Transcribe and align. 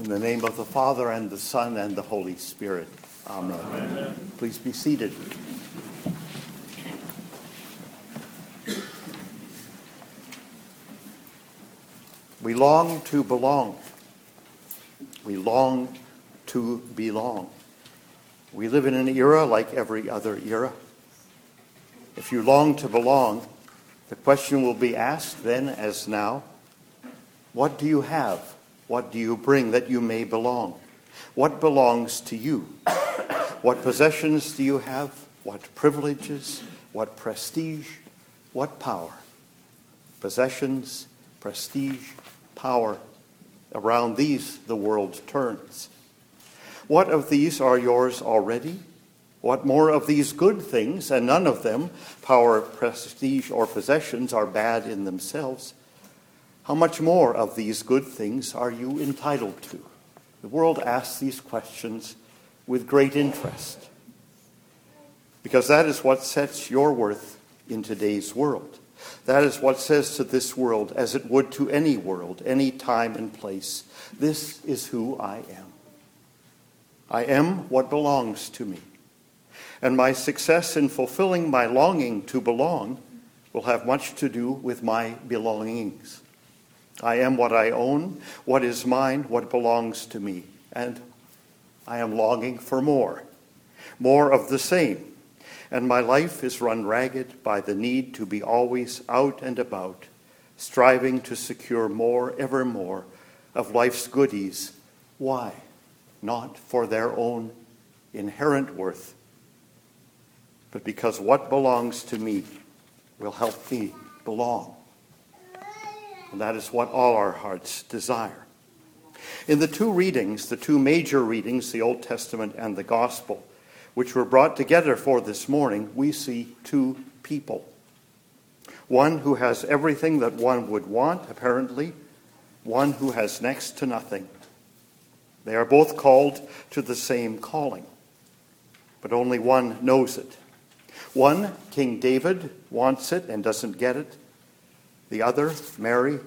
In 0.00 0.08
the 0.08 0.18
name 0.18 0.46
of 0.46 0.56
the 0.56 0.64
Father, 0.64 1.10
and 1.10 1.28
the 1.28 1.36
Son, 1.36 1.76
and 1.76 1.94
the 1.94 2.00
Holy 2.00 2.34
Spirit. 2.36 2.88
Amen. 3.26 3.60
Amen. 3.60 4.32
Please 4.38 4.56
be 4.56 4.72
seated. 4.72 5.12
We 12.40 12.54
long 12.54 13.02
to 13.02 13.22
belong. 13.22 13.78
We 15.22 15.36
long 15.36 15.98
to 16.46 16.78
belong. 16.96 17.50
We 18.54 18.68
live 18.68 18.86
in 18.86 18.94
an 18.94 19.06
era 19.06 19.44
like 19.44 19.74
every 19.74 20.08
other 20.08 20.40
era. 20.46 20.72
If 22.16 22.32
you 22.32 22.40
long 22.40 22.74
to 22.76 22.88
belong, 22.88 23.46
the 24.08 24.16
question 24.16 24.62
will 24.62 24.72
be 24.72 24.96
asked 24.96 25.44
then 25.44 25.68
as 25.68 26.08
now 26.08 26.42
what 27.52 27.78
do 27.78 27.84
you 27.84 28.00
have? 28.00 28.54
What 28.90 29.12
do 29.12 29.20
you 29.20 29.36
bring 29.36 29.70
that 29.70 29.88
you 29.88 30.00
may 30.00 30.24
belong? 30.24 30.74
What 31.36 31.60
belongs 31.60 32.20
to 32.22 32.36
you? 32.36 32.62
What 33.62 33.84
possessions 33.84 34.56
do 34.56 34.64
you 34.64 34.78
have? 34.78 35.12
What 35.44 35.72
privileges? 35.76 36.64
What 36.92 37.16
prestige? 37.16 37.86
What 38.52 38.80
power? 38.80 39.12
Possessions, 40.20 41.06
prestige, 41.38 42.14
power. 42.56 42.98
Around 43.76 44.16
these 44.16 44.58
the 44.58 44.74
world 44.74 45.20
turns. 45.28 45.88
What 46.88 47.10
of 47.10 47.30
these 47.30 47.60
are 47.60 47.78
yours 47.78 48.20
already? 48.20 48.80
What 49.40 49.64
more 49.64 49.90
of 49.90 50.08
these 50.08 50.32
good 50.32 50.60
things, 50.60 51.12
and 51.12 51.26
none 51.26 51.46
of 51.46 51.62
them, 51.62 51.90
power, 52.22 52.60
prestige, 52.60 53.52
or 53.52 53.68
possessions, 53.68 54.32
are 54.32 54.46
bad 54.46 54.88
in 54.88 55.04
themselves? 55.04 55.74
How 56.70 56.76
much 56.76 57.00
more 57.00 57.34
of 57.34 57.56
these 57.56 57.82
good 57.82 58.04
things 58.04 58.54
are 58.54 58.70
you 58.70 59.00
entitled 59.00 59.60
to? 59.62 59.84
The 60.40 60.46
world 60.46 60.78
asks 60.78 61.18
these 61.18 61.40
questions 61.40 62.14
with 62.64 62.86
great 62.86 63.16
interest 63.16 63.88
because 65.42 65.66
that 65.66 65.86
is 65.86 66.04
what 66.04 66.22
sets 66.22 66.70
your 66.70 66.92
worth 66.92 67.40
in 67.68 67.82
today's 67.82 68.36
world. 68.36 68.78
That 69.26 69.42
is 69.42 69.58
what 69.58 69.80
says 69.80 70.14
to 70.14 70.22
this 70.22 70.56
world, 70.56 70.92
as 70.94 71.16
it 71.16 71.28
would 71.28 71.50
to 71.54 71.68
any 71.70 71.96
world, 71.96 72.40
any 72.46 72.70
time 72.70 73.16
and 73.16 73.34
place, 73.34 73.82
this 74.16 74.64
is 74.64 74.86
who 74.86 75.18
I 75.18 75.38
am. 75.38 75.72
I 77.10 77.24
am 77.24 77.68
what 77.68 77.90
belongs 77.90 78.48
to 78.50 78.64
me. 78.64 78.78
And 79.82 79.96
my 79.96 80.12
success 80.12 80.76
in 80.76 80.88
fulfilling 80.88 81.50
my 81.50 81.66
longing 81.66 82.22
to 82.26 82.40
belong 82.40 83.02
will 83.52 83.62
have 83.62 83.86
much 83.86 84.14
to 84.14 84.28
do 84.28 84.52
with 84.52 84.84
my 84.84 85.14
belongings. 85.26 86.22
I 87.02 87.16
am 87.16 87.36
what 87.36 87.52
I 87.52 87.70
own, 87.70 88.20
what 88.44 88.62
is 88.62 88.84
mine, 88.84 89.24
what 89.24 89.50
belongs 89.50 90.06
to 90.06 90.20
me. 90.20 90.44
And 90.72 91.00
I 91.86 91.98
am 91.98 92.16
longing 92.16 92.58
for 92.58 92.82
more, 92.82 93.24
more 93.98 94.32
of 94.32 94.48
the 94.48 94.58
same. 94.58 95.06
And 95.70 95.86
my 95.86 96.00
life 96.00 96.42
is 96.42 96.60
run 96.60 96.84
ragged 96.84 97.42
by 97.42 97.60
the 97.60 97.74
need 97.74 98.14
to 98.14 98.26
be 98.26 98.42
always 98.42 99.02
out 99.08 99.40
and 99.40 99.58
about, 99.58 100.04
striving 100.56 101.20
to 101.22 101.36
secure 101.36 101.88
more, 101.88 102.34
ever 102.38 102.64
more, 102.64 103.04
of 103.54 103.74
life's 103.74 104.06
goodies. 104.06 104.72
Why? 105.18 105.52
Not 106.22 106.58
for 106.58 106.86
their 106.86 107.16
own 107.16 107.52
inherent 108.12 108.74
worth, 108.74 109.14
but 110.70 110.84
because 110.84 111.20
what 111.20 111.48
belongs 111.48 112.02
to 112.04 112.18
me 112.18 112.44
will 113.18 113.32
help 113.32 113.70
me 113.70 113.94
belong. 114.24 114.74
And 116.32 116.40
that 116.40 116.56
is 116.56 116.72
what 116.72 116.90
all 116.90 117.16
our 117.16 117.32
hearts 117.32 117.82
desire. 117.84 118.46
In 119.46 119.58
the 119.58 119.66
two 119.66 119.90
readings, 119.90 120.48
the 120.48 120.56
two 120.56 120.78
major 120.78 121.22
readings, 121.22 121.72
the 121.72 121.82
Old 121.82 122.02
Testament 122.02 122.54
and 122.56 122.76
the 122.76 122.82
Gospel, 122.82 123.44
which 123.94 124.14
were 124.14 124.24
brought 124.24 124.56
together 124.56 124.96
for 124.96 125.20
this 125.20 125.48
morning, 125.48 125.90
we 125.94 126.12
see 126.12 126.56
two 126.64 126.96
people. 127.22 127.66
One 128.88 129.18
who 129.18 129.36
has 129.36 129.64
everything 129.64 130.20
that 130.20 130.34
one 130.34 130.70
would 130.70 130.86
want, 130.86 131.30
apparently, 131.30 131.92
one 132.64 132.92
who 132.92 133.12
has 133.12 133.40
next 133.40 133.78
to 133.78 133.86
nothing. 133.86 134.28
They 135.44 135.56
are 135.56 135.64
both 135.64 135.96
called 135.96 136.40
to 136.70 136.82
the 136.82 136.94
same 136.94 137.38
calling, 137.38 137.86
but 139.00 139.12
only 139.12 139.38
one 139.38 139.78
knows 139.84 140.18
it. 140.18 140.36
One, 141.14 141.54
King 141.70 141.98
David, 141.98 142.50
wants 142.70 143.12
it 143.12 143.28
and 143.28 143.42
doesn't 143.42 143.78
get 143.78 143.96
it. 143.96 144.16
The 145.10 145.22
other, 145.22 145.52
Mary, 145.76 146.20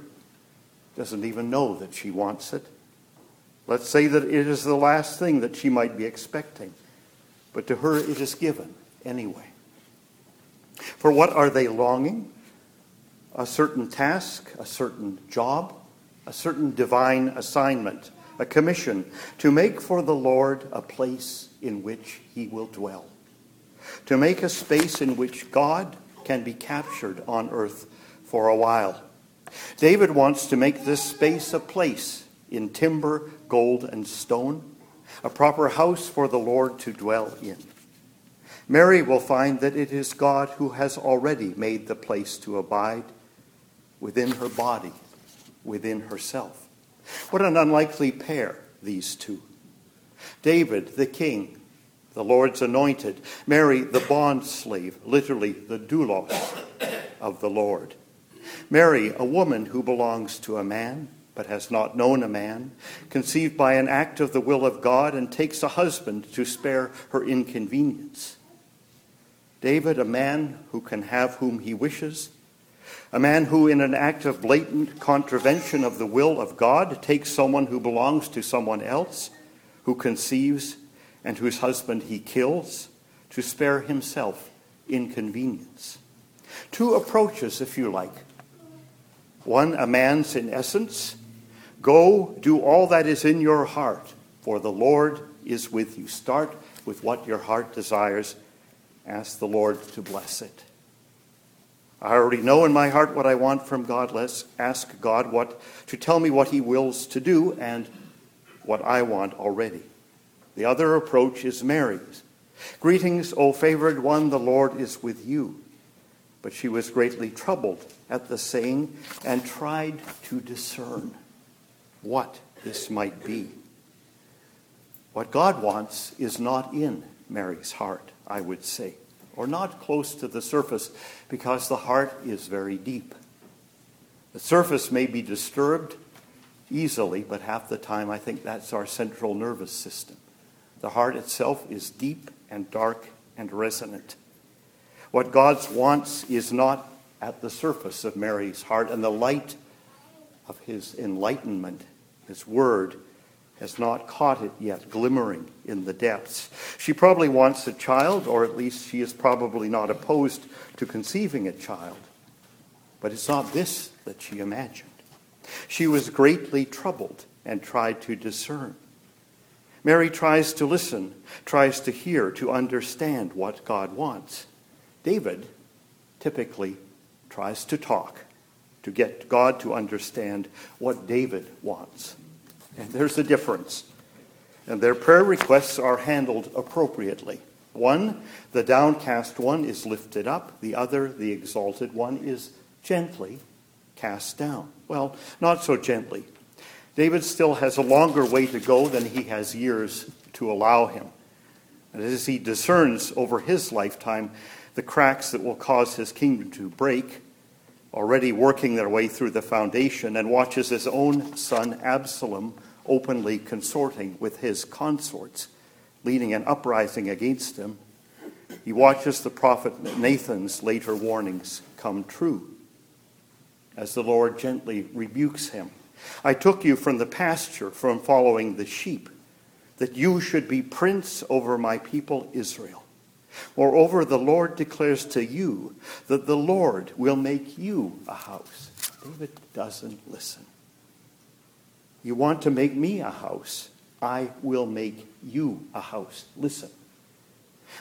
doesn't 0.95 1.23
even 1.25 1.49
know 1.49 1.75
that 1.77 1.93
she 1.93 2.11
wants 2.11 2.53
it. 2.53 2.65
Let's 3.65 3.87
say 3.87 4.07
that 4.07 4.25
it 4.25 4.47
is 4.47 4.63
the 4.63 4.75
last 4.75 5.17
thing 5.17 5.39
that 5.39 5.55
she 5.55 5.69
might 5.69 5.97
be 5.97 6.05
expecting, 6.05 6.73
but 7.53 7.65
to 7.67 7.77
her 7.77 7.97
it 7.97 8.19
is 8.19 8.35
given 8.35 8.73
anyway. 9.05 9.47
For 10.75 11.11
what 11.11 11.31
are 11.31 11.49
they 11.49 11.67
longing? 11.67 12.31
A 13.35 13.45
certain 13.45 13.89
task, 13.89 14.53
a 14.59 14.65
certain 14.65 15.19
job, 15.29 15.73
a 16.27 16.33
certain 16.33 16.75
divine 16.75 17.29
assignment, 17.29 18.11
a 18.37 18.45
commission 18.45 19.09
to 19.37 19.51
make 19.51 19.79
for 19.79 20.01
the 20.01 20.15
Lord 20.15 20.67
a 20.71 20.81
place 20.81 21.49
in 21.61 21.83
which 21.83 22.19
he 22.35 22.47
will 22.47 22.67
dwell, 22.67 23.05
to 24.05 24.17
make 24.17 24.43
a 24.43 24.49
space 24.49 25.01
in 25.01 25.15
which 25.15 25.51
God 25.51 25.95
can 26.25 26.43
be 26.43 26.53
captured 26.53 27.23
on 27.27 27.49
earth 27.49 27.85
for 28.33 28.47
a 28.47 28.55
while. 28.55 28.99
David 29.77 30.09
wants 30.09 30.47
to 30.47 30.57
make 30.57 30.85
this 30.85 31.03
space 31.03 31.53
a 31.53 31.59
place 31.59 32.23
in 32.49 32.67
timber, 32.69 33.29
gold, 33.47 33.83
and 33.83 34.07
stone, 34.07 34.75
a 35.23 35.29
proper 35.29 35.69
house 35.69 36.09
for 36.09 36.27
the 36.27 36.39
Lord 36.39 36.79
to 36.79 36.91
dwell 36.91 37.37
in. 37.43 37.59
Mary 38.67 39.03
will 39.03 39.19
find 39.19 39.59
that 39.59 39.75
it 39.75 39.91
is 39.91 40.15
God 40.15 40.49
who 40.57 40.69
has 40.69 40.97
already 40.97 41.53
made 41.55 41.85
the 41.85 41.93
place 41.93 42.39
to 42.39 42.57
abide 42.57 43.03
within 43.99 44.31
her 44.31 44.49
body, 44.49 44.93
within 45.63 46.01
herself. 46.01 46.67
What 47.29 47.43
an 47.43 47.55
unlikely 47.55 48.13
pair, 48.13 48.57
these 48.81 49.15
two. 49.15 49.43
David, 50.41 50.95
the 50.95 51.05
king, 51.05 51.61
the 52.15 52.23
Lord's 52.23 52.63
anointed, 52.63 53.21
Mary, 53.45 53.81
the 53.81 53.99
bond 53.99 54.43
slave, 54.43 54.97
literally 55.05 55.51
the 55.51 55.77
doulos 55.77 56.63
of 57.21 57.39
the 57.39 57.49
Lord. 57.51 57.93
Mary, 58.69 59.13
a 59.17 59.25
woman 59.25 59.67
who 59.67 59.83
belongs 59.83 60.39
to 60.39 60.57
a 60.57 60.63
man 60.63 61.07
but 61.35 61.47
has 61.47 61.71
not 61.71 61.97
known 61.97 62.21
a 62.21 62.27
man, 62.27 62.71
conceived 63.09 63.57
by 63.57 63.73
an 63.73 63.87
act 63.87 64.19
of 64.19 64.33
the 64.33 64.41
will 64.41 64.65
of 64.65 64.81
God 64.81 65.15
and 65.15 65.31
takes 65.31 65.63
a 65.63 65.69
husband 65.69 66.31
to 66.33 66.45
spare 66.45 66.91
her 67.09 67.23
inconvenience. 67.23 68.37
David, 69.61 69.97
a 69.97 70.05
man 70.05 70.59
who 70.71 70.81
can 70.81 71.03
have 71.03 71.35
whom 71.35 71.59
he 71.59 71.73
wishes, 71.73 72.29
a 73.11 73.19
man 73.19 73.45
who, 73.45 73.67
in 73.67 73.81
an 73.81 73.93
act 73.93 74.25
of 74.25 74.41
blatant 74.41 74.99
contravention 74.99 75.83
of 75.83 75.97
the 75.97 76.05
will 76.05 76.39
of 76.41 76.57
God, 76.57 77.01
takes 77.01 77.31
someone 77.31 77.67
who 77.67 77.79
belongs 77.79 78.27
to 78.29 78.41
someone 78.41 78.81
else, 78.81 79.29
who 79.83 79.95
conceives, 79.95 80.75
and 81.23 81.37
whose 81.37 81.59
husband 81.59 82.03
he 82.03 82.19
kills, 82.19 82.89
to 83.29 83.41
spare 83.41 83.81
himself 83.81 84.51
inconvenience. 84.89 85.97
Two 86.71 86.93
approaches, 86.95 87.61
if 87.61 87.77
you 87.77 87.91
like, 87.91 88.13
one, 89.45 89.73
a 89.75 89.87
man's 89.87 90.35
in 90.35 90.53
essence. 90.53 91.15
Go, 91.81 92.35
do 92.39 92.59
all 92.59 92.87
that 92.87 93.07
is 93.07 93.25
in 93.25 93.41
your 93.41 93.65
heart, 93.65 94.13
for 94.41 94.59
the 94.59 94.71
Lord 94.71 95.21
is 95.45 95.71
with 95.71 95.97
you. 95.97 96.07
Start 96.07 96.55
with 96.85 97.03
what 97.03 97.27
your 97.27 97.39
heart 97.39 97.73
desires. 97.73 98.35
Ask 99.05 99.39
the 99.39 99.47
Lord 99.47 99.81
to 99.89 100.01
bless 100.01 100.41
it. 100.41 100.63
I 102.01 102.13
already 102.13 102.41
know 102.41 102.65
in 102.65 102.73
my 102.73 102.89
heart 102.89 103.15
what 103.15 103.25
I 103.25 103.35
want 103.35 103.65
from 103.65 103.83
God. 103.83 104.11
Let's 104.11 104.45
ask 104.59 104.99
God 104.99 105.31
what 105.31 105.61
to 105.87 105.97
tell 105.97 106.19
me 106.19 106.29
what 106.29 106.49
he 106.49 106.59
wills 106.59 107.07
to 107.07 107.21
do 107.21 107.53
and 107.53 107.87
what 108.63 108.81
I 108.81 109.01
want 109.03 109.33
already. 109.35 109.83
The 110.55 110.65
other 110.65 110.95
approach 110.95 111.45
is 111.45 111.63
Mary's. 111.63 112.23
Greetings, 112.79 113.33
O 113.35 113.53
favored 113.53 114.03
one, 114.03 114.29
the 114.29 114.39
Lord 114.39 114.79
is 114.79 115.01
with 115.01 115.25
you. 115.25 115.61
But 116.43 116.53
she 116.53 116.67
was 116.67 116.91
greatly 116.91 117.31
troubled 117.31 117.83
at 118.09 118.27
the 118.27 118.37
saying 118.37 118.95
and 119.25 119.43
tried 119.43 119.99
to 120.25 120.39
discern 120.39 121.15
what 122.03 122.39
this 122.63 122.91
might 122.91 123.23
be. 123.23 123.49
What 125.13 125.31
God 125.31 125.63
wants 125.63 126.13
is 126.19 126.39
not 126.39 126.73
in 126.73 127.03
Mary's 127.29 127.71
heart, 127.71 128.11
I 128.27 128.41
would 128.41 128.63
say, 128.63 128.95
or 129.35 129.47
not 129.47 129.79
close 129.79 130.13
to 130.15 130.27
the 130.27 130.41
surface, 130.41 130.91
because 131.29 131.69
the 131.69 131.77
heart 131.77 132.13
is 132.25 132.47
very 132.47 132.77
deep. 132.77 133.15
The 134.33 134.39
surface 134.39 134.91
may 134.91 135.05
be 135.05 135.21
disturbed 135.21 135.95
easily, 136.69 137.21
but 137.21 137.41
half 137.41 137.69
the 137.69 137.77
time 137.77 138.09
I 138.09 138.17
think 138.17 138.43
that's 138.43 138.73
our 138.73 138.85
central 138.85 139.33
nervous 139.33 139.71
system. 139.71 140.17
The 140.81 140.89
heart 140.89 141.15
itself 141.15 141.71
is 141.71 141.89
deep 141.89 142.31
and 142.49 142.69
dark 142.69 143.07
and 143.37 143.51
resonant. 143.53 144.15
What 145.13 145.31
God 145.31 145.59
wants 145.71 146.27
is 146.27 146.51
not 146.51 146.91
at 147.21 147.39
the 147.39 147.49
surface 147.51 148.03
of 148.03 148.15
Mary's 148.15 148.63
heart, 148.63 148.89
and 148.89 149.03
the 149.03 149.11
light 149.11 149.55
of 150.47 150.57
his 150.61 150.95
enlightenment, 150.95 151.83
his 152.27 152.47
word, 152.47 152.95
has 153.59 153.77
not 153.77 154.07
caught 154.07 154.41
it 154.41 154.49
yet, 154.59 154.89
glimmering 154.89 155.51
in 155.65 155.85
the 155.85 155.93
depths. 155.93 156.49
She 156.79 156.93
probably 156.93 157.29
wants 157.29 157.67
a 157.67 157.73
child, 157.73 158.25
or 158.27 158.43
at 158.43 158.57
least 158.57 158.89
she 158.89 159.01
is 159.01 159.13
probably 159.13 159.69
not 159.69 159.91
opposed 159.91 160.47
to 160.77 160.87
conceiving 160.87 161.47
a 161.47 161.51
child. 161.51 161.99
But 162.99 163.11
it's 163.11 163.29
not 163.29 163.53
this 163.53 163.91
that 164.05 164.19
she 164.19 164.39
imagined. 164.39 164.89
She 165.67 165.85
was 165.85 166.09
greatly 166.09 166.65
troubled 166.65 167.25
and 167.45 167.61
tried 167.61 168.01
to 168.01 168.15
discern. 168.15 168.75
Mary 169.83 170.09
tries 170.09 170.53
to 170.53 170.65
listen, 170.65 171.13
tries 171.45 171.81
to 171.81 171.91
hear, 171.91 172.31
to 172.31 172.49
understand 172.49 173.33
what 173.33 173.63
God 173.63 173.93
wants. 173.93 174.47
David 175.03 175.47
typically 176.19 176.77
tries 177.29 177.65
to 177.65 177.77
talk, 177.77 178.25
to 178.83 178.91
get 178.91 179.29
God 179.29 179.59
to 179.61 179.73
understand 179.73 180.47
what 180.79 181.07
David 181.07 181.47
wants. 181.61 182.15
And 182.77 182.89
there's 182.91 183.17
a 183.17 183.23
difference. 183.23 183.83
And 184.65 184.81
their 184.81 184.95
prayer 184.95 185.23
requests 185.23 185.77
are 185.77 185.97
handled 185.97 186.49
appropriately. 186.55 187.41
One, 187.73 188.21
the 188.51 188.63
downcast 188.63 189.39
one, 189.39 189.65
is 189.65 189.85
lifted 189.85 190.27
up. 190.27 190.61
The 190.61 190.75
other, 190.75 191.09
the 191.09 191.31
exalted 191.31 191.93
one, 191.93 192.17
is 192.17 192.51
gently 192.83 193.39
cast 193.95 194.37
down. 194.37 194.71
Well, 194.87 195.15
not 195.41 195.63
so 195.63 195.75
gently. 195.75 196.23
David 196.95 197.23
still 197.23 197.55
has 197.55 197.77
a 197.77 197.81
longer 197.81 198.25
way 198.25 198.45
to 198.47 198.59
go 198.59 198.87
than 198.87 199.05
he 199.05 199.23
has 199.23 199.55
years 199.55 200.09
to 200.33 200.51
allow 200.51 200.87
him. 200.87 201.07
And 201.93 202.03
as 202.03 202.25
he 202.25 202.37
discerns 202.37 203.11
over 203.15 203.39
his 203.39 203.71
lifetime 203.71 204.31
the 204.75 204.83
cracks 204.83 205.31
that 205.31 205.43
will 205.43 205.55
cause 205.55 205.95
his 205.95 206.11
kingdom 206.11 206.51
to 206.51 206.69
break, 206.69 207.21
already 207.93 208.31
working 208.31 208.75
their 208.75 208.89
way 208.89 209.07
through 209.07 209.31
the 209.31 209.41
foundation, 209.41 210.17
and 210.17 210.29
watches 210.29 210.69
his 210.69 210.87
own 210.87 211.35
son 211.37 211.79
Absalom 211.81 212.53
openly 212.85 213.37
consorting 213.37 214.17
with 214.19 214.39
his 214.39 214.65
consorts, 214.65 215.47
leading 216.03 216.33
an 216.33 216.43
uprising 216.45 217.09
against 217.09 217.57
him, 217.57 217.77
he 218.65 218.73
watches 218.73 219.21
the 219.21 219.29
prophet 219.29 219.97
Nathan's 219.97 220.63
later 220.63 220.95
warnings 220.95 221.61
come 221.77 222.03
true 222.03 222.49
as 223.75 223.93
the 223.93 224.03
Lord 224.03 224.37
gently 224.37 224.87
rebukes 224.93 225.49
him. 225.49 225.71
I 226.23 226.33
took 226.33 226.63
you 226.63 226.75
from 226.75 226.97
the 226.97 227.05
pasture, 227.05 227.71
from 227.71 227.99
following 227.99 228.55
the 228.55 228.65
sheep, 228.65 229.09
that 229.77 229.95
you 229.95 230.21
should 230.21 230.47
be 230.47 230.61
prince 230.61 231.23
over 231.29 231.57
my 231.57 231.77
people 231.77 232.29
Israel. 232.33 232.82
Moreover, 233.55 234.05
the 234.05 234.19
Lord 234.19 234.55
declares 234.55 235.05
to 235.07 235.23
you 235.23 235.75
that 236.07 236.27
the 236.27 236.37
Lord 236.37 236.91
will 236.97 237.15
make 237.15 237.57
you 237.57 237.99
a 238.07 238.13
house. 238.13 238.71
David 239.03 239.31
doesn't 239.53 240.11
listen. 240.11 240.45
You 242.03 242.15
want 242.15 242.41
to 242.43 242.51
make 242.51 242.75
me 242.75 242.99
a 242.99 243.09
house? 243.09 243.69
I 244.01 244.31
will 244.41 244.65
make 244.65 245.07
you 245.23 245.65
a 245.73 245.81
house. 245.81 246.25
Listen. 246.35 246.69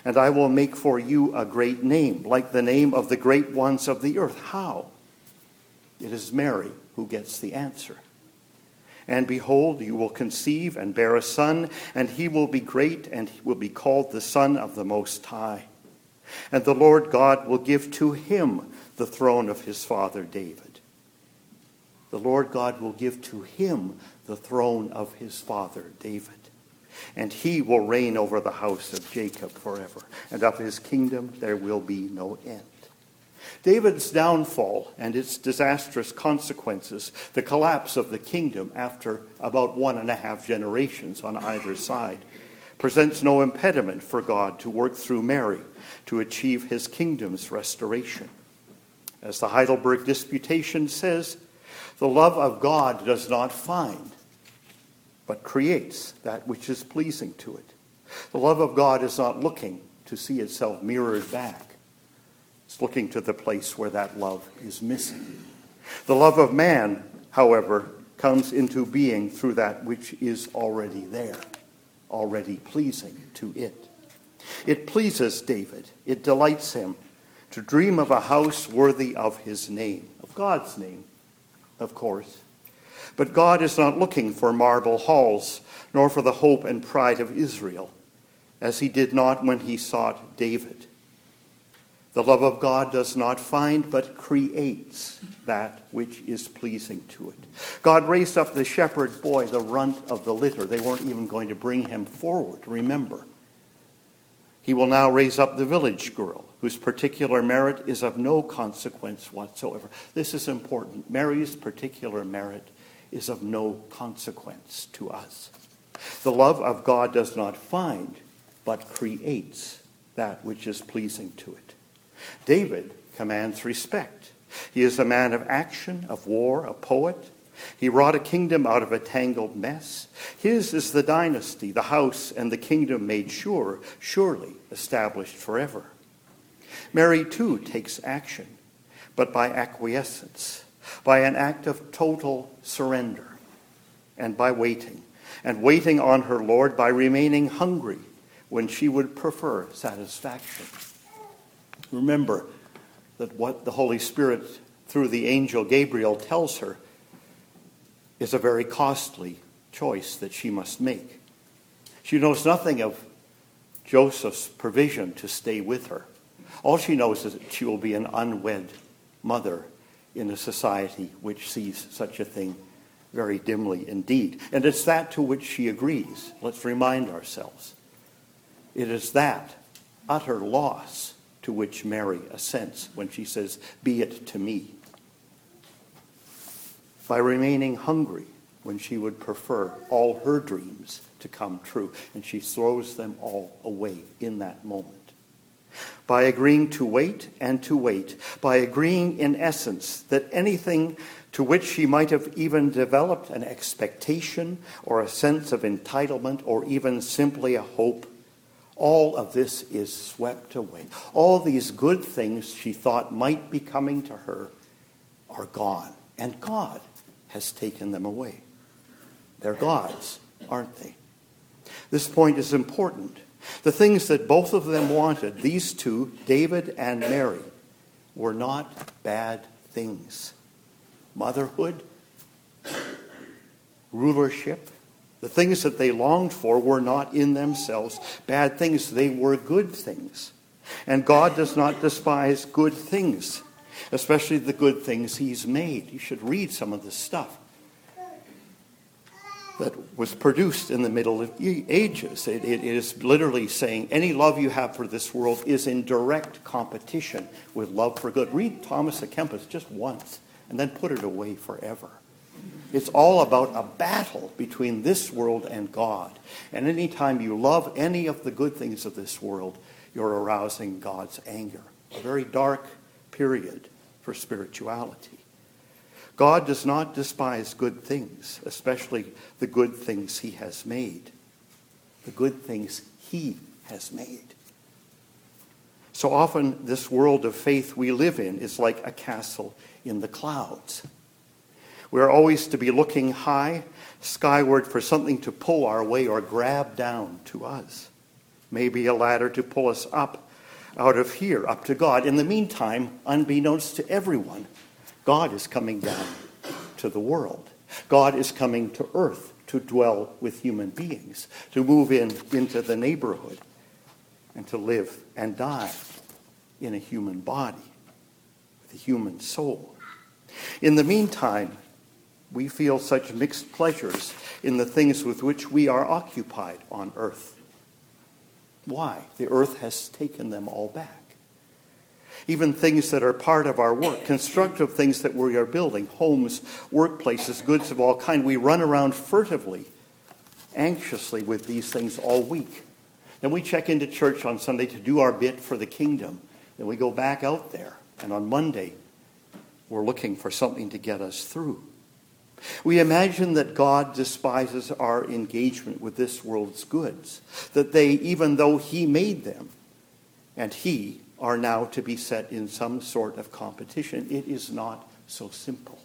And 0.05 0.17
I 0.17 0.31
will 0.31 0.49
make 0.49 0.77
for 0.77 0.99
you 0.99 1.37
a 1.37 1.45
great 1.45 1.83
name, 1.83 2.23
like 2.23 2.53
the 2.53 2.63
name 2.63 2.95
of 2.95 3.09
the 3.09 3.17
great 3.17 3.51
ones 3.51 3.89
of 3.89 4.01
the 4.01 4.19
earth. 4.19 4.39
How? 4.39 4.87
It 6.01 6.13
is 6.13 6.33
Mary 6.33 6.71
who 6.97 7.07
gets 7.07 7.39
the 7.39 7.55
answer. 7.55 7.97
And 9.09 9.27
behold, 9.27 9.81
you 9.81 9.97
will 9.97 10.09
conceive 10.09 10.77
and 10.77 10.95
bear 10.95 11.17
a 11.17 11.23
son, 11.23 11.71
and 11.95 12.09
he 12.09 12.29
will 12.29 12.47
be 12.47 12.61
great, 12.61 13.09
and 13.09 13.29
he 13.29 13.41
will 13.43 13.57
be 13.57 13.69
called 13.69 14.13
the 14.13 14.21
Son 14.21 14.57
of 14.57 14.75
the 14.75 14.85
Most 14.85 15.25
High. 15.27 15.65
And 16.51 16.65
the 16.65 16.75
Lord 16.75 17.11
God 17.11 17.47
will 17.49 17.59
give 17.59 17.91
to 17.93 18.13
him 18.13 18.73
the 18.97 19.07
throne 19.07 19.49
of 19.49 19.63
his 19.63 19.85
father 19.85 20.23
David. 20.23 20.81
The 22.11 22.19
Lord 22.19 22.51
God 22.51 22.81
will 22.81 22.93
give 22.93 23.23
to 23.23 23.43
him 23.43 23.99
the 24.27 24.37
throne 24.37 24.93
of 24.93 25.15
his 25.15 25.41
father 25.41 25.93
David. 25.99 26.35
And 27.17 27.33
he 27.33 27.63
will 27.63 27.87
reign 27.87 28.17
over 28.17 28.39
the 28.41 28.51
house 28.51 28.93
of 28.93 29.11
Jacob 29.11 29.51
forever, 29.51 30.03
and 30.31 30.43
of 30.43 30.59
his 30.59 30.79
kingdom 30.79 31.33
there 31.39 31.57
will 31.57 31.81
be 31.81 32.03
no 32.03 32.39
end. 32.47 32.63
David's 33.63 34.11
downfall 34.11 34.93
and 34.99 35.15
its 35.15 35.39
disastrous 35.39 36.11
consequences, 36.11 37.13
the 37.35 37.43
collapse 37.43 37.97
of 37.97 38.11
the 38.11 38.19
kingdom 38.19 38.73
after 38.75 39.23
about 39.39 39.77
one 39.77 39.99
and 39.99 40.11
a 40.11 40.17
half 40.17 40.47
generations 40.47 41.23
on 41.23 41.37
either 41.37 41.77
side, 41.77 42.19
presents 42.79 43.23
no 43.23 43.41
impediment 43.43 44.03
for 44.03 44.21
God 44.21 44.59
to 44.61 44.71
work 44.71 44.97
through 44.97 45.23
Mary 45.23 45.61
to 46.07 46.19
achieve 46.19 46.69
his 46.69 46.89
kingdom's 46.89 47.53
restoration. 47.53 48.29
As 49.23 49.39
the 49.39 49.49
Heidelberg 49.49 50.05
Disputation 50.05 50.89
says, 50.89 51.37
the 51.99 52.09
love 52.09 52.37
of 52.37 52.59
God 52.59 53.07
does 53.07 53.31
not 53.31 53.53
find, 53.53 54.11
but 55.29 55.45
creates 55.45 56.13
that 56.25 56.49
which 56.49 56.69
is 56.69 56.83
pleasing 56.83 57.33
to 57.35 57.57
it. 57.57 57.73
The 58.33 58.39
love 58.39 58.59
of 58.59 58.75
God 58.75 59.05
is 59.05 59.19
not 59.19 59.39
looking 59.39 59.81
to 60.07 60.17
see 60.17 60.41
itself 60.41 60.83
mirrored 60.83 61.31
back. 61.31 61.72
It's 62.73 62.81
looking 62.81 63.11
to 63.11 63.21
the 63.21 63.35
place 63.35 63.77
where 63.77 63.91
that 63.91 64.19
love 64.19 64.49
is 64.65 64.81
missing. 64.81 65.45
The 66.07 66.15
love 66.15 66.39
of 66.39 66.55
man, 66.55 67.05
however, 67.29 67.91
comes 68.17 68.55
into 68.55 68.87
being 68.87 69.29
through 69.29 69.55
that 69.55 69.85
which 69.85 70.15
is 70.23 70.49
already 70.55 71.03
there, 71.03 71.37
already 72.11 72.57
pleasing 72.57 73.25
to 73.35 73.53
it. 73.55 73.91
It 74.67 74.87
pleases 74.87 75.43
David, 75.43 75.91
it 76.07 76.25
delights 76.25 76.73
him 76.73 76.97
to 77.51 77.61
dream 77.61 77.99
of 77.99 78.11
a 78.11 78.21
house 78.21 78.71
worthy 78.71 79.15
of 79.17 79.37
his 79.41 79.69
name, 79.69 80.09
of 80.23 80.35
God's 80.35 80.79
name, 80.79 81.05
of 81.79 81.95
course. 81.95 82.39
But 83.17 83.35
God 83.35 83.61
is 83.61 83.77
not 83.77 83.99
looking 83.99 84.33
for 84.33 84.51
marble 84.51 84.97
halls, 84.97 85.61
nor 85.93 86.09
for 86.09 86.23
the 86.23 86.33
hope 86.33 86.65
and 86.65 86.83
pride 86.83 87.21
of 87.21 87.37
Israel, 87.37 87.91
as 88.63 88.79
he 88.79 88.89
did 88.89 89.13
not 89.13 89.45
when 89.45 89.61
he 89.61 89.77
sought 89.77 90.39
David. 90.39 90.87
The 92.13 92.23
love 92.23 92.43
of 92.43 92.61
God 92.61 92.93
does 92.93 93.17
not 93.17 93.41
find, 93.41 93.91
but 93.91 94.17
creates 94.19 95.19
that 95.47 95.81
which 95.93 96.21
is 96.27 96.47
pleasing 96.47 97.03
to 97.09 97.31
it. 97.31 97.39
God 97.81 98.07
raised 98.07 98.37
up 98.37 98.53
the 98.53 98.65
shepherd 98.65 99.23
boy, 99.23 99.47
the 99.47 99.61
runt 99.61 100.11
of 100.11 100.25
the 100.25 100.35
litter. 100.35 100.65
They 100.65 100.81
weren't 100.81 101.03
even 101.03 101.27
going 101.27 101.49
to 101.49 101.55
bring 101.55 101.89
him 101.89 102.05
forward, 102.05 102.61
remember. 102.67 103.27
He 104.61 104.75
will 104.75 104.87
now 104.87 105.11
raise 105.11 105.39
up 105.39 105.57
the 105.57 105.65
village 105.65 106.15
girl, 106.15 106.45
whose 106.61 106.77
particular 106.77 107.43
merit 107.43 107.83
is 107.87 108.03
of 108.03 108.19
no 108.19 108.43
consequence 108.43 109.33
whatsoever. 109.33 109.89
This 110.13 110.35
is 110.35 110.49
important. 110.49 111.11
Mary's 111.11 111.57
particular 111.57 112.25
merit 112.27 112.69
is 113.11 113.31
of 113.31 113.43
no 113.43 113.83
consequence 113.89 114.87
to 114.93 115.11
us. 115.11 115.51
The 116.23 116.33
love 116.33 116.61
of 116.61 116.85
God 116.85 117.13
does 117.15 117.37
not 117.37 117.57
find, 117.57 118.17
but 118.65 118.89
creates 118.89 119.83
that 120.15 120.45
which 120.45 120.67
is 120.67 120.83
pleasing 120.83 121.33
to 121.39 121.53
it. 121.53 121.75
David 122.45 122.93
commands 123.17 123.65
respect. 123.65 124.33
He 124.73 124.83
is 124.83 124.99
a 124.99 125.05
man 125.05 125.33
of 125.33 125.47
action, 125.49 126.07
of 126.09 126.27
war, 126.27 126.65
a 126.65 126.75
poet. 126.75 127.31
He 127.77 127.89
wrought 127.89 128.15
a 128.15 128.21
kingdom 128.21 128.67
out 128.67 128.83
of 128.83 128.93
a 128.93 128.99
tangled 128.99 129.57
mess. 129.57 130.09
His 130.39 130.75
is 130.75 130.93
the 130.93 131.03
dynasty, 131.03 131.73
the 131.73 131.83
house, 131.83 132.33
and 132.33 132.51
the 132.51 132.57
kingdom 132.57 133.07
made 133.07 133.31
sure, 133.31 133.81
surely 133.99 134.55
established 134.71 135.37
forever. 135.37 135.85
Mary, 136.93 137.25
too, 137.25 137.59
takes 137.59 138.01
action, 138.05 138.47
but 139.17 139.33
by 139.33 139.49
acquiescence, 139.49 140.65
by 141.05 141.21
an 141.21 141.37
act 141.37 141.67
of 141.67 141.93
total 141.93 142.51
surrender, 142.63 143.37
and 144.19 144.37
by 144.37 144.51
waiting, 144.51 145.03
and 145.45 145.63
waiting 145.63 146.01
on 146.01 146.23
her 146.23 146.43
Lord 146.43 146.77
by 146.77 146.89
remaining 146.89 147.49
hungry 147.49 147.99
when 148.49 148.69
she 148.69 148.89
would 148.89 149.17
prefer 149.17 149.69
satisfaction. 149.73 150.67
Remember 151.93 152.47
that 153.19 153.37
what 153.37 153.65
the 153.65 153.71
Holy 153.71 153.99
Spirit, 153.99 154.43
through 154.89 155.09
the 155.09 155.29
angel 155.29 155.63
Gabriel, 155.63 156.17
tells 156.17 156.59
her 156.59 156.79
is 158.19 158.35
a 158.35 158.39
very 158.39 158.65
costly 158.65 159.39
choice 159.71 160.17
that 160.17 160.33
she 160.33 160.51
must 160.51 160.81
make. 160.81 161.21
She 162.03 162.19
knows 162.19 162.45
nothing 162.45 162.83
of 162.83 163.05
Joseph's 163.85 164.49
provision 164.49 165.13
to 165.15 165.29
stay 165.29 165.61
with 165.61 165.89
her. 165.89 166.07
All 166.63 166.79
she 166.79 166.97
knows 166.97 167.25
is 167.25 167.35
that 167.35 167.53
she 167.53 167.65
will 167.65 167.79
be 167.79 167.95
an 167.95 168.07
unwed 168.13 168.73
mother 169.23 169.67
in 170.15 170.31
a 170.31 170.37
society 170.37 171.13
which 171.21 171.51
sees 171.51 171.87
such 171.91 172.21
a 172.21 172.25
thing 172.25 172.57
very 173.13 173.39
dimly 173.39 173.89
indeed. 173.89 174.41
And 174.53 174.65
it's 174.65 174.85
that 174.85 175.13
to 175.13 175.23
which 175.23 175.45
she 175.45 175.69
agrees. 175.69 176.33
Let's 176.41 176.65
remind 176.65 177.11
ourselves. 177.11 177.75
It 178.75 178.89
is 178.89 179.13
that 179.13 179.55
utter 180.09 180.39
loss 180.39 181.15
to 181.43 181.53
which 181.53 181.85
Mary 181.85 182.21
assents 182.33 182.89
when 182.95 183.09
she 183.09 183.25
says, 183.25 183.59
Be 183.83 184.03
it 184.03 184.27
to 184.29 184.39
me. 184.39 184.75
By 187.09 187.19
remaining 187.19 187.77
hungry 187.77 188.25
when 188.63 188.79
she 188.79 188.97
would 188.97 189.19
prefer 189.21 189.73
all 189.91 190.21
her 190.25 190.41
dreams 190.41 191.03
to 191.19 191.29
come 191.29 191.61
true, 191.63 191.93
and 192.15 192.25
she 192.25 192.41
throws 192.41 192.97
them 192.97 193.17
all 193.21 193.55
away 193.65 193.99
in 194.21 194.39
that 194.39 194.65
moment. 194.65 195.13
By 196.07 196.23
agreeing 196.23 196.71
to 196.71 196.85
wait 196.85 197.31
and 197.41 197.63
to 197.65 197.77
wait, 197.77 198.19
by 198.41 198.57
agreeing 198.57 199.19
in 199.19 199.37
essence 199.37 200.03
that 200.09 200.29
anything 200.33 200.97
to 201.33 201.43
which 201.43 201.65
she 201.65 201.87
might 201.87 202.11
have 202.11 202.33
even 202.37 202.71
developed 202.71 203.31
an 203.31 203.43
expectation 203.43 204.59
or 204.85 205.01
a 205.01 205.09
sense 205.09 205.53
of 205.53 205.63
entitlement 205.63 206.43
or 206.45 206.65
even 206.67 207.01
simply 207.01 207.55
a 207.55 207.63
hope, 207.63 208.07
all 208.83 209.15
of 209.17 209.33
this 209.33 209.63
is 209.71 209.95
swept 209.95 210.57
away. 210.57 210.87
All 211.15 211.39
these 211.39 211.71
good 211.71 212.05
things 212.05 212.53
she 212.53 212.73
thought 212.73 213.15
might 213.15 213.49
be 213.49 213.61
coming 213.61 214.03
to 214.03 214.17
her 214.17 214.51
are 215.31 215.47
gone, 215.47 215.93
and 216.19 216.41
God 216.41 216.81
has 217.29 217.53
taken 217.53 217.93
them 217.93 218.05
away. 218.05 218.41
They're 219.39 219.55
God's, 219.55 220.19
aren't 220.49 220.75
they? 220.79 220.97
This 221.93 222.09
point 222.09 222.39
is 222.39 222.53
important. 222.53 223.19
The 223.63 223.71
things 223.71 224.09
that 224.09 224.27
both 224.27 224.53
of 224.53 224.65
them 224.65 224.91
wanted, 224.91 225.43
these 225.43 225.73
two, 225.73 226.19
David 226.27 226.75
and 226.77 226.99
Mary, 226.99 227.39
were 228.17 228.35
not 228.35 228.91
bad 229.05 229.47
things 229.71 230.35
motherhood, 231.15 231.85
rulership. 233.93 234.71
The 235.23 235.29
things 235.29 235.63
that 235.63 235.79
they 235.79 235.93
longed 235.93 236.33
for 236.33 236.59
were 236.59 236.81
not 236.81 237.15
in 237.15 237.33
themselves 237.33 238.01
bad 238.27 238.59
things, 238.59 238.91
they 238.91 239.09
were 239.09 239.37
good 239.37 239.71
things. 239.71 240.33
And 240.87 241.07
God 241.07 241.37
does 241.37 241.57
not 241.57 241.81
despise 241.81 242.45
good 242.45 242.75
things, 242.75 243.43
especially 243.93 244.39
the 244.39 244.53
good 244.53 244.83
things 244.83 245.17
He's 245.17 245.47
made. 245.47 245.93
You 245.93 246.01
should 246.01 246.29
read 246.29 246.53
some 246.53 246.73
of 246.73 246.83
this 246.83 246.97
stuff 246.97 247.39
that 249.61 249.97
was 249.97 250.13
produced 250.13 250.73
in 250.73 250.83
the 250.83 250.91
Middle 250.91 251.29
Ages. 251.41 252.27
It, 252.27 252.45
it 252.45 252.65
is 252.65 253.05
literally 253.05 253.47
saying 253.47 253.89
any 253.93 254.13
love 254.13 254.41
you 254.41 254.51
have 254.51 254.75
for 254.75 254.89
this 254.89 255.15
world 255.15 255.45
is 255.47 255.69
in 255.69 255.85
direct 255.85 256.43
competition 256.43 257.29
with 257.55 257.71
love 257.71 258.01
for 258.01 258.11
good. 258.11 258.35
Read 258.35 258.65
Thomas 258.65 259.01
à 259.03 259.07
Kempis 259.07 259.49
just 259.49 259.71
once 259.71 260.19
and 260.49 260.59
then 260.59 260.71
put 260.71 260.91
it 260.91 261.05
away 261.05 261.37
forever. 261.37 261.91
It's 262.73 262.89
all 262.89 263.21
about 263.21 263.53
a 263.55 263.63
battle 263.63 264.33
between 264.37 264.83
this 264.83 265.13
world 265.13 265.45
and 265.45 265.71
God. 265.71 266.19
And 266.53 266.67
anytime 266.67 267.21
you 267.21 267.39
love 267.39 267.73
any 267.77 268.07
of 268.07 268.25
the 268.25 268.31
good 268.31 268.57
things 268.57 268.87
of 268.87 268.97
this 268.97 269.21
world, 269.21 269.59
you're 269.95 270.09
arousing 270.09 270.81
God's 270.81 271.21
anger. 271.27 271.63
A 271.95 272.01
very 272.01 272.25
dark 272.25 272.67
period 273.11 273.69
for 274.01 274.15
spirituality. 274.15 275.19
God 276.17 276.47
does 276.47 276.65
not 276.65 276.95
despise 276.95 277.55
good 277.55 277.83
things, 277.85 278.41
especially 278.45 279.07
the 279.39 279.47
good 279.47 279.75
things 279.75 280.19
he 280.19 280.33
has 280.33 280.65
made. 280.65 281.11
The 282.05 282.11
good 282.11 282.43
things 282.43 282.83
he 283.11 283.37
has 283.65 283.93
made. 283.93 284.35
So 285.93 286.13
often, 286.13 286.65
this 286.65 286.91
world 286.91 287.25
of 287.25 287.35
faith 287.35 287.77
we 287.77 287.93
live 287.93 288.19
in 288.19 288.39
is 288.39 288.59
like 288.59 288.87
a 288.87 288.93
castle 288.93 289.55
in 289.85 290.01
the 290.01 290.09
clouds. 290.09 290.83
We're 291.93 292.11
always 292.11 292.49
to 292.49 292.59
be 292.59 292.71
looking 292.71 293.13
high, 293.13 293.65
skyward, 294.01 294.67
for 294.67 294.81
something 294.81 295.21
to 295.21 295.31
pull 295.31 295.67
our 295.67 295.85
way 295.85 296.09
or 296.09 296.23
grab 296.23 296.75
down 296.75 297.21
to 297.27 297.45
us. 297.45 297.91
Maybe 298.51 298.87
a 298.87 298.95
ladder 298.95 299.29
to 299.29 299.43
pull 299.43 299.69
us 299.69 299.87
up 299.93 300.29
out 300.79 300.97
of 300.97 301.13
here, 301.13 301.47
up 301.47 301.67
to 301.67 301.75
God. 301.75 302.07
In 302.07 302.17
the 302.17 302.25
meantime, 302.25 302.99
unbeknownst 303.05 303.77
to 303.77 303.89
everyone, 303.91 304.47
God 305.05 305.35
is 305.35 305.47
coming 305.47 305.81
down 305.81 306.07
to 306.79 306.89
the 306.89 306.99
world. 306.99 307.51
God 307.91 308.15
is 308.15 308.33
coming 308.33 308.71
to 308.71 308.89
earth 308.95 309.35
to 309.49 309.61
dwell 309.61 310.15
with 310.19 310.41
human 310.41 310.71
beings, 310.71 311.29
to 311.51 311.63
move 311.63 311.93
in 311.93 312.11
into 312.33 312.63
the 312.63 312.77
neighborhood, 312.77 313.39
and 314.35 314.47
to 314.47 314.57
live 314.57 314.97
and 315.15 315.37
die 315.37 315.71
in 316.59 316.73
a 316.73 316.79
human 316.79 317.21
body, 317.21 317.59
with 318.63 318.73
a 318.73 318.79
human 318.79 319.21
soul. 319.21 319.75
In 320.63 320.77
the 320.77 320.85
meantime, 320.85 321.59
we 322.33 322.49
feel 322.49 322.79
such 322.79 323.13
mixed 323.13 323.53
pleasures 323.53 324.15
in 324.43 324.57
the 324.57 324.65
things 324.65 325.05
with 325.05 325.23
which 325.23 325.51
we 325.51 325.69
are 325.69 325.85
occupied 325.85 326.59
on 326.71 326.93
earth. 326.97 327.37
Why? 328.65 329.05
The 329.19 329.29
earth 329.29 329.59
has 329.59 329.89
taken 329.89 330.31
them 330.31 330.49
all 330.49 330.69
back. 330.69 330.99
Even 332.29 332.53
things 332.53 332.91
that 332.93 333.03
are 333.03 333.13
part 333.13 333.47
of 333.47 333.59
our 333.59 333.75
work, 333.75 334.05
constructive 334.05 334.75
things 334.75 335.03
that 335.03 335.15
we 335.15 335.37
are 335.37 335.45
building, 335.45 335.87
homes, 335.87 336.41
workplaces, 336.73 337.45
goods 337.45 337.71
of 337.71 337.81
all 337.81 337.97
kind. 337.97 338.25
We 338.25 338.37
run 338.37 338.61
around 338.61 338.95
furtively, 338.95 339.65
anxiously 340.55 341.23
with 341.23 341.47
these 341.47 341.73
things 341.73 341.99
all 341.99 342.23
week. 342.23 342.63
Then 343.21 343.33
we 343.33 343.43
check 343.43 343.69
into 343.69 343.87
church 343.87 344.25
on 344.25 344.39
Sunday 344.39 344.67
to 344.67 344.79
do 344.79 345.01
our 345.01 345.13
bit 345.13 345.41
for 345.41 345.57
the 345.57 345.67
kingdom. 345.67 346.21
Then 346.59 346.67
we 346.67 346.77
go 346.77 346.91
back 346.91 347.25
out 347.25 347.51
there, 347.51 347.77
and 348.01 348.13
on 348.13 348.29
Monday, 348.29 348.75
we're 349.69 349.85
looking 349.85 350.15
for 350.15 350.31
something 350.31 350.71
to 350.71 350.79
get 350.79 351.01
us 351.01 351.25
through. 351.25 351.63
We 352.65 352.81
imagine 352.81 353.35
that 353.35 353.55
God 353.55 353.95
despises 353.95 354.71
our 354.73 355.05
engagement 355.05 355.81
with 355.81 355.97
this 355.97 356.25
world's 356.25 356.65
goods, 356.65 357.21
that 357.53 357.73
they, 357.73 357.91
even 357.91 358.37
though 358.37 358.59
He 358.59 358.87
made 358.87 359.25
them, 359.25 359.51
and 360.37 360.53
He 360.53 361.01
are 361.19 361.39
now 361.39 361.65
to 361.67 361.81
be 361.83 361.97
set 361.97 362.33
in 362.33 362.49
some 362.49 362.81
sort 362.81 363.17
of 363.17 363.31
competition. 363.31 364.09
It 364.11 364.27
is 364.27 364.51
not 364.51 364.91
so 365.07 365.29
simple. 365.31 365.79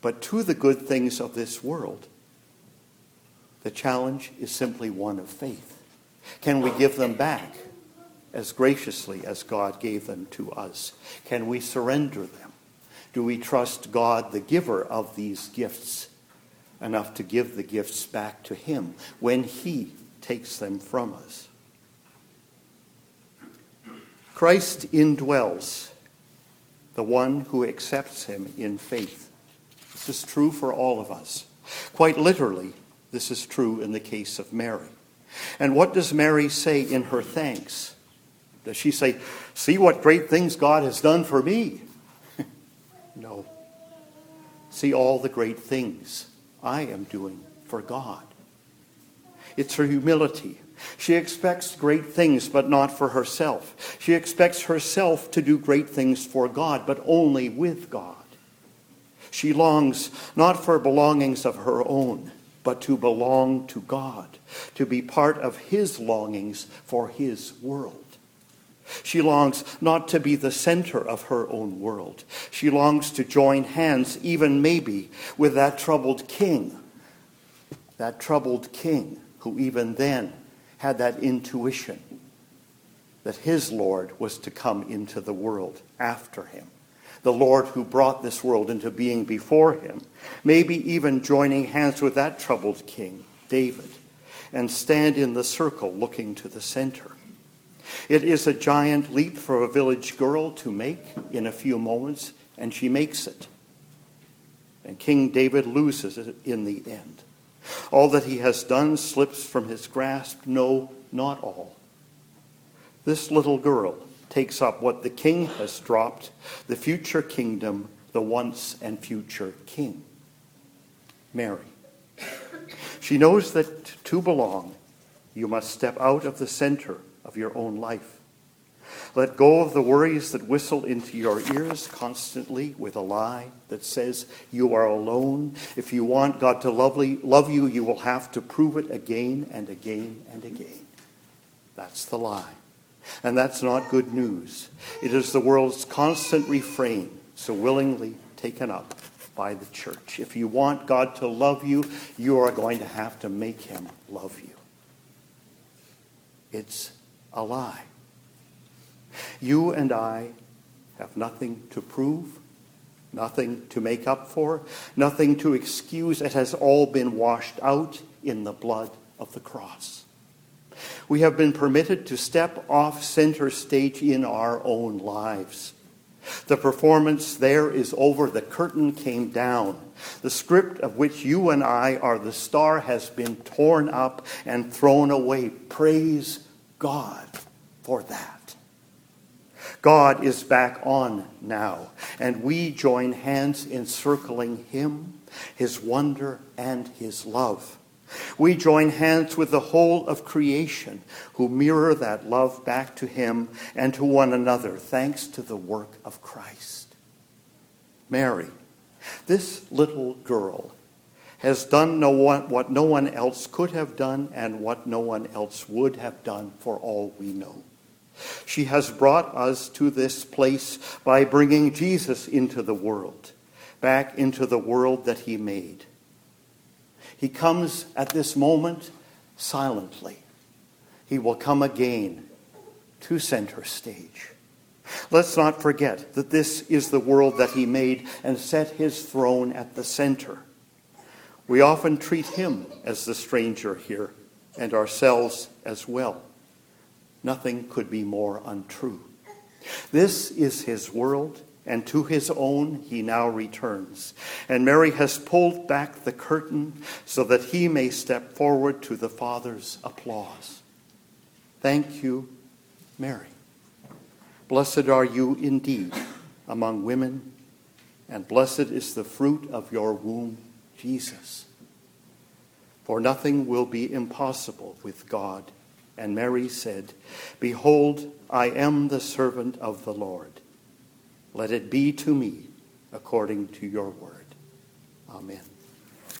But 0.00 0.22
to 0.22 0.42
the 0.42 0.54
good 0.54 0.82
things 0.86 1.20
of 1.20 1.34
this 1.34 1.62
world, 1.62 2.06
the 3.62 3.70
challenge 3.70 4.32
is 4.40 4.50
simply 4.50 4.88
one 4.88 5.18
of 5.18 5.28
faith. 5.28 5.76
Can 6.40 6.62
we 6.62 6.70
give 6.72 6.96
them 6.96 7.12
back 7.12 7.54
as 8.32 8.52
graciously 8.52 9.26
as 9.26 9.42
God 9.42 9.80
gave 9.80 10.06
them 10.06 10.26
to 10.30 10.50
us? 10.52 10.92
Can 11.26 11.46
we 11.46 11.60
surrender 11.60 12.22
them? 12.24 12.49
Do 13.12 13.24
we 13.24 13.38
trust 13.38 13.92
God, 13.92 14.32
the 14.32 14.40
giver 14.40 14.82
of 14.84 15.16
these 15.16 15.48
gifts, 15.48 16.08
enough 16.80 17.14
to 17.14 17.22
give 17.22 17.56
the 17.56 17.62
gifts 17.62 18.06
back 18.06 18.42
to 18.44 18.54
Him 18.54 18.94
when 19.18 19.44
He 19.44 19.92
takes 20.20 20.58
them 20.58 20.78
from 20.78 21.14
us? 21.14 21.48
Christ 24.40 24.90
indwells 24.92 25.90
the 26.94 27.02
one 27.02 27.42
who 27.50 27.62
accepts 27.62 28.24
him 28.24 28.52
in 28.56 28.78
faith. 28.78 29.30
This 29.92 30.08
is 30.08 30.22
true 30.22 30.50
for 30.50 30.72
all 30.72 30.98
of 30.98 31.10
us. 31.10 31.46
Quite 31.92 32.18
literally, 32.18 32.72
this 33.12 33.30
is 33.30 33.44
true 33.44 33.80
in 33.80 33.92
the 33.92 34.00
case 34.00 34.38
of 34.38 34.52
Mary. 34.52 34.88
And 35.58 35.76
what 35.76 35.94
does 35.94 36.12
Mary 36.12 36.48
say 36.48 36.80
in 36.80 37.02
her 37.04 37.22
thanks? 37.22 37.94
Does 38.64 38.76
she 38.76 38.90
say, 38.90 39.16
See 39.54 39.78
what 39.78 40.02
great 40.02 40.28
things 40.28 40.56
God 40.56 40.84
has 40.84 41.00
done 41.00 41.24
for 41.24 41.42
me? 41.42 41.82
No. 43.14 43.46
See 44.70 44.92
all 44.94 45.18
the 45.18 45.28
great 45.28 45.58
things 45.58 46.28
I 46.62 46.82
am 46.82 47.04
doing 47.04 47.44
for 47.64 47.82
God. 47.82 48.22
It's 49.56 49.74
her 49.76 49.86
humility 49.86 50.58
she 50.96 51.14
expects 51.14 51.76
great 51.76 52.06
things, 52.06 52.48
but 52.48 52.68
not 52.68 52.96
for 52.96 53.10
herself. 53.10 53.98
She 54.00 54.14
expects 54.14 54.62
herself 54.62 55.30
to 55.32 55.42
do 55.42 55.58
great 55.58 55.88
things 55.88 56.26
for 56.26 56.48
God, 56.48 56.86
but 56.86 57.02
only 57.06 57.48
with 57.48 57.90
God. 57.90 58.16
She 59.30 59.52
longs 59.52 60.10
not 60.34 60.64
for 60.64 60.78
belongings 60.78 61.44
of 61.44 61.56
her 61.56 61.86
own, 61.86 62.32
but 62.64 62.80
to 62.82 62.96
belong 62.96 63.66
to 63.68 63.80
God, 63.82 64.38
to 64.74 64.84
be 64.84 65.02
part 65.02 65.38
of 65.38 65.56
His 65.56 65.98
longings 65.98 66.64
for 66.84 67.08
His 67.08 67.52
world. 67.62 68.04
She 69.02 69.22
longs 69.22 69.64
not 69.80 70.08
to 70.08 70.20
be 70.20 70.36
the 70.36 70.50
center 70.50 70.98
of 70.98 71.22
her 71.22 71.48
own 71.50 71.80
world. 71.80 72.24
She 72.50 72.70
longs 72.70 73.10
to 73.12 73.24
join 73.24 73.64
hands, 73.64 74.18
even 74.22 74.62
maybe, 74.62 75.10
with 75.36 75.54
that 75.54 75.78
troubled 75.78 76.28
king. 76.28 76.78
That 77.98 78.20
troubled 78.20 78.72
king 78.72 79.20
who, 79.40 79.58
even 79.58 79.94
then, 79.94 80.32
had 80.78 80.98
that 80.98 81.18
intuition 81.20 82.00
that 83.24 83.36
his 83.36 83.70
Lord 83.70 84.18
was 84.18 84.38
to 84.38 84.50
come 84.50 84.82
into 84.84 85.20
the 85.20 85.32
world 85.32 85.82
after 85.98 86.44
him. 86.44 86.66
The 87.22 87.32
Lord 87.32 87.66
who 87.66 87.84
brought 87.84 88.22
this 88.22 88.42
world 88.42 88.70
into 88.70 88.90
being 88.90 89.24
before 89.24 89.74
him, 89.74 90.00
maybe 90.42 90.90
even 90.90 91.22
joining 91.22 91.64
hands 91.66 92.00
with 92.00 92.14
that 92.14 92.38
troubled 92.38 92.86
king, 92.86 93.24
David, 93.48 93.90
and 94.52 94.70
stand 94.70 95.16
in 95.16 95.34
the 95.34 95.44
circle 95.44 95.92
looking 95.92 96.34
to 96.36 96.48
the 96.48 96.62
center. 96.62 97.12
It 98.08 98.24
is 98.24 98.46
a 98.46 98.54
giant 98.54 99.12
leap 99.12 99.36
for 99.36 99.62
a 99.62 99.68
village 99.68 100.16
girl 100.16 100.50
to 100.52 100.70
make 100.70 101.02
in 101.30 101.46
a 101.46 101.52
few 101.52 101.78
moments, 101.78 102.32
and 102.58 102.72
she 102.72 102.88
makes 102.88 103.26
it. 103.26 103.46
And 104.84 104.98
King 104.98 105.30
David 105.30 105.66
loses 105.66 106.18
it 106.18 106.34
in 106.44 106.64
the 106.64 106.82
end. 106.90 107.22
All 107.90 108.08
that 108.10 108.24
he 108.24 108.38
has 108.38 108.64
done 108.64 108.96
slips 108.96 109.44
from 109.44 109.68
his 109.68 109.86
grasp. 109.86 110.46
No, 110.46 110.90
not 111.12 111.42
all. 111.42 111.76
This 113.04 113.30
little 113.30 113.58
girl 113.58 113.96
takes 114.28 114.62
up 114.62 114.80
what 114.80 115.02
the 115.02 115.10
king 115.10 115.46
has 115.46 115.78
dropped 115.80 116.30
the 116.66 116.76
future 116.76 117.22
kingdom, 117.22 117.88
the 118.12 118.22
once 118.22 118.76
and 118.80 118.98
future 118.98 119.54
king. 119.66 120.02
Mary. 121.34 121.64
She 123.00 123.18
knows 123.18 123.52
that 123.52 124.04
to 124.04 124.22
belong, 124.22 124.74
you 125.34 125.48
must 125.48 125.70
step 125.70 125.98
out 126.00 126.24
of 126.24 126.38
the 126.38 126.46
center 126.46 126.98
of 127.24 127.36
your 127.36 127.56
own 127.56 127.76
life. 127.76 128.20
Let 129.14 129.36
go 129.36 129.60
of 129.60 129.72
the 129.72 129.82
worries 129.82 130.32
that 130.32 130.48
whistle 130.48 130.84
into 130.84 131.16
your 131.16 131.40
ears 131.52 131.86
constantly 131.86 132.74
with 132.78 132.96
a 132.96 133.00
lie 133.00 133.48
that 133.68 133.84
says 133.84 134.26
you 134.50 134.74
are 134.74 134.86
alone. 134.86 135.54
If 135.76 135.92
you 135.92 136.04
want 136.04 136.40
God 136.40 136.60
to 136.62 136.70
lovely, 136.70 137.16
love 137.22 137.50
you, 137.50 137.66
you 137.66 137.84
will 137.84 138.00
have 138.00 138.32
to 138.32 138.40
prove 138.40 138.76
it 138.76 138.90
again 138.90 139.48
and 139.52 139.68
again 139.68 140.24
and 140.32 140.44
again. 140.44 140.86
That's 141.76 142.04
the 142.04 142.18
lie. 142.18 142.54
And 143.22 143.36
that's 143.36 143.62
not 143.62 143.90
good 143.90 144.12
news. 144.12 144.68
It 145.02 145.14
is 145.14 145.32
the 145.32 145.40
world's 145.40 145.84
constant 145.84 146.48
refrain, 146.48 147.18
so 147.34 147.54
willingly 147.54 148.14
taken 148.36 148.70
up 148.70 148.94
by 149.34 149.54
the 149.54 149.66
church. 149.66 150.20
If 150.20 150.36
you 150.36 150.46
want 150.46 150.86
God 150.86 151.16
to 151.16 151.26
love 151.26 151.66
you, 151.66 151.84
you 152.18 152.38
are 152.40 152.52
going 152.52 152.78
to 152.78 152.86
have 152.86 153.18
to 153.20 153.28
make 153.28 153.62
him 153.62 153.88
love 154.08 154.38
you. 154.40 154.50
It's 156.52 156.92
a 157.32 157.42
lie. 157.42 157.82
You 159.40 159.72
and 159.72 159.92
I 159.92 160.30
have 160.98 161.16
nothing 161.16 161.62
to 161.70 161.80
prove, 161.80 162.38
nothing 163.12 163.66
to 163.68 163.80
make 163.80 164.06
up 164.06 164.28
for, 164.28 164.62
nothing 164.96 165.36
to 165.38 165.54
excuse. 165.54 166.20
It 166.20 166.32
has 166.34 166.54
all 166.54 166.86
been 166.86 167.16
washed 167.16 167.58
out 167.62 168.02
in 168.22 168.44
the 168.44 168.52
blood 168.52 168.90
of 169.18 169.32
the 169.32 169.40
cross. 169.40 170.04
We 171.08 171.20
have 171.20 171.36
been 171.36 171.52
permitted 171.52 172.06
to 172.06 172.16
step 172.16 172.64
off 172.70 173.02
center 173.02 173.50
stage 173.50 174.02
in 174.02 174.24
our 174.24 174.62
own 174.64 174.98
lives. 174.98 175.74
The 176.46 176.56
performance 176.56 177.34
there 177.34 177.70
is 177.70 177.94
over. 177.96 178.30
The 178.30 178.42
curtain 178.42 178.92
came 178.92 179.30
down. 179.30 179.80
The 180.22 180.30
script 180.30 180.80
of 180.80 180.96
which 180.96 181.24
you 181.24 181.50
and 181.50 181.62
I 181.62 181.96
are 181.96 182.18
the 182.18 182.32
star 182.32 182.80
has 182.80 183.10
been 183.10 183.36
torn 183.36 183.88
up 183.88 184.26
and 184.46 184.72
thrown 184.72 185.10
away. 185.10 185.48
Praise 185.48 186.46
God 186.80 187.28
for 187.82 188.02
that. 188.02 188.56
God 189.82 190.24
is 190.24 190.42
back 190.42 190.80
on 190.82 191.28
now, 191.40 191.90
and 192.18 192.42
we 192.42 192.70
join 192.70 193.12
hands 193.12 193.64
in 193.66 193.86
circling 193.86 194.64
Him, 194.70 195.20
His 195.54 195.80
wonder, 195.80 196.40
and 196.56 196.88
His 196.88 197.24
love. 197.24 197.78
We 198.36 198.56
join 198.56 198.90
hands 198.90 199.36
with 199.36 199.50
the 199.50 199.60
whole 199.60 200.06
of 200.08 200.24
creation 200.24 201.02
who 201.34 201.48
mirror 201.48 201.94
that 201.94 202.28
love 202.28 202.64
back 202.64 202.96
to 202.96 203.06
Him 203.06 203.50
and 203.76 203.94
to 203.94 204.04
one 204.04 204.32
another, 204.32 204.76
thanks 204.76 205.26
to 205.28 205.42
the 205.42 205.56
work 205.56 205.98
of 206.04 206.20
Christ. 206.20 206.96
Mary, 208.08 208.48
this 209.26 209.70
little 209.70 210.14
girl, 210.14 210.72
has 211.40 211.64
done 211.64 211.98
no 211.98 212.10
one, 212.10 212.48
what 212.48 212.70
no 212.70 212.82
one 212.82 213.08
else 213.08 213.46
could 213.46 213.70
have 213.72 213.96
done 213.96 214.30
and 214.34 214.60
what 214.60 214.86
no 214.86 215.00
one 215.00 215.26
else 215.34 215.68
would 215.68 215.96
have 215.96 216.22
done 216.22 216.52
for 216.60 216.78
all 216.78 217.14
we 217.18 217.32
know. 217.32 217.62
She 218.44 218.64
has 218.64 218.90
brought 218.90 219.34
us 219.34 219.68
to 219.70 219.90
this 219.90 220.24
place 220.24 220.78
by 221.02 221.24
bringing 221.24 221.72
Jesus 221.72 222.28
into 222.28 222.62
the 222.62 222.74
world, 222.74 223.32
back 223.80 224.18
into 224.18 224.44
the 224.46 224.58
world 224.58 225.06
that 225.06 225.20
he 225.20 225.38
made. 225.38 225.86
He 227.16 227.28
comes 227.28 227.86
at 227.96 228.10
this 228.10 228.36
moment 228.36 228.90
silently. 229.36 230.18
He 231.06 231.18
will 231.18 231.34
come 231.34 231.62
again 231.62 232.28
to 233.00 233.18
center 233.18 233.64
stage. 233.64 234.30
Let's 235.10 235.36
not 235.36 235.62
forget 235.62 236.14
that 236.14 236.30
this 236.30 236.62
is 236.68 236.90
the 236.90 237.00
world 237.00 237.38
that 237.38 237.50
he 237.50 237.64
made 237.64 238.08
and 238.22 238.36
set 238.36 238.70
his 238.70 239.02
throne 239.02 239.52
at 239.52 239.74
the 239.74 239.84
center. 239.84 240.40
We 241.50 241.62
often 241.62 241.98
treat 241.98 242.26
him 242.26 242.66
as 242.84 243.04
the 243.04 243.12
stranger 243.12 243.74
here 243.74 244.12
and 244.56 244.72
ourselves 244.72 245.48
as 245.64 245.88
well. 245.88 246.22
Nothing 247.24 247.66
could 247.66 247.90
be 247.90 248.04
more 248.04 248.40
untrue. 248.44 249.00
This 249.90 250.30
is 250.30 250.62
his 250.62 250.92
world, 250.92 251.40
and 251.66 251.84
to 251.88 252.04
his 252.04 252.30
own 252.30 252.84
he 252.88 253.02
now 253.02 253.28
returns. 253.28 254.14
And 254.48 254.64
Mary 254.64 254.92
has 254.92 255.18
pulled 255.18 255.66
back 255.66 256.04
the 256.04 256.12
curtain 256.12 256.84
so 257.04 257.24
that 257.24 257.46
he 257.46 257.66
may 257.66 257.90
step 257.90 258.34
forward 258.34 258.80
to 258.82 258.94
the 258.94 259.08
Father's 259.08 259.78
applause. 259.82 260.62
Thank 261.60 262.04
you, 262.04 262.28
Mary. 262.96 263.26
Blessed 264.46 264.88
are 264.88 265.04
you 265.04 265.34
indeed 265.34 265.92
among 266.46 266.84
women, 266.84 267.32
and 268.08 268.28
blessed 268.28 268.70
is 268.70 268.94
the 268.94 269.02
fruit 269.02 269.50
of 269.50 269.72
your 269.72 269.94
womb, 269.94 270.38
Jesus. 270.80 271.46
For 272.84 273.00
nothing 273.00 273.46
will 273.46 273.66
be 273.66 273.92
impossible 273.92 274.76
with 274.82 275.08
God. 275.08 275.52
And 275.96 276.14
Mary 276.14 276.48
said, 276.48 276.94
Behold, 277.38 278.12
I 278.30 278.46
am 278.46 278.88
the 278.88 279.00
servant 279.00 279.58
of 279.58 279.84
the 279.84 279.94
Lord. 279.94 280.40
Let 281.34 281.50
it 281.50 281.70
be 281.70 281.92
to 281.92 282.14
me 282.14 282.44
according 282.92 283.48
to 283.48 283.66
your 283.66 283.90
word. 283.90 284.34
Amen. 285.08 285.49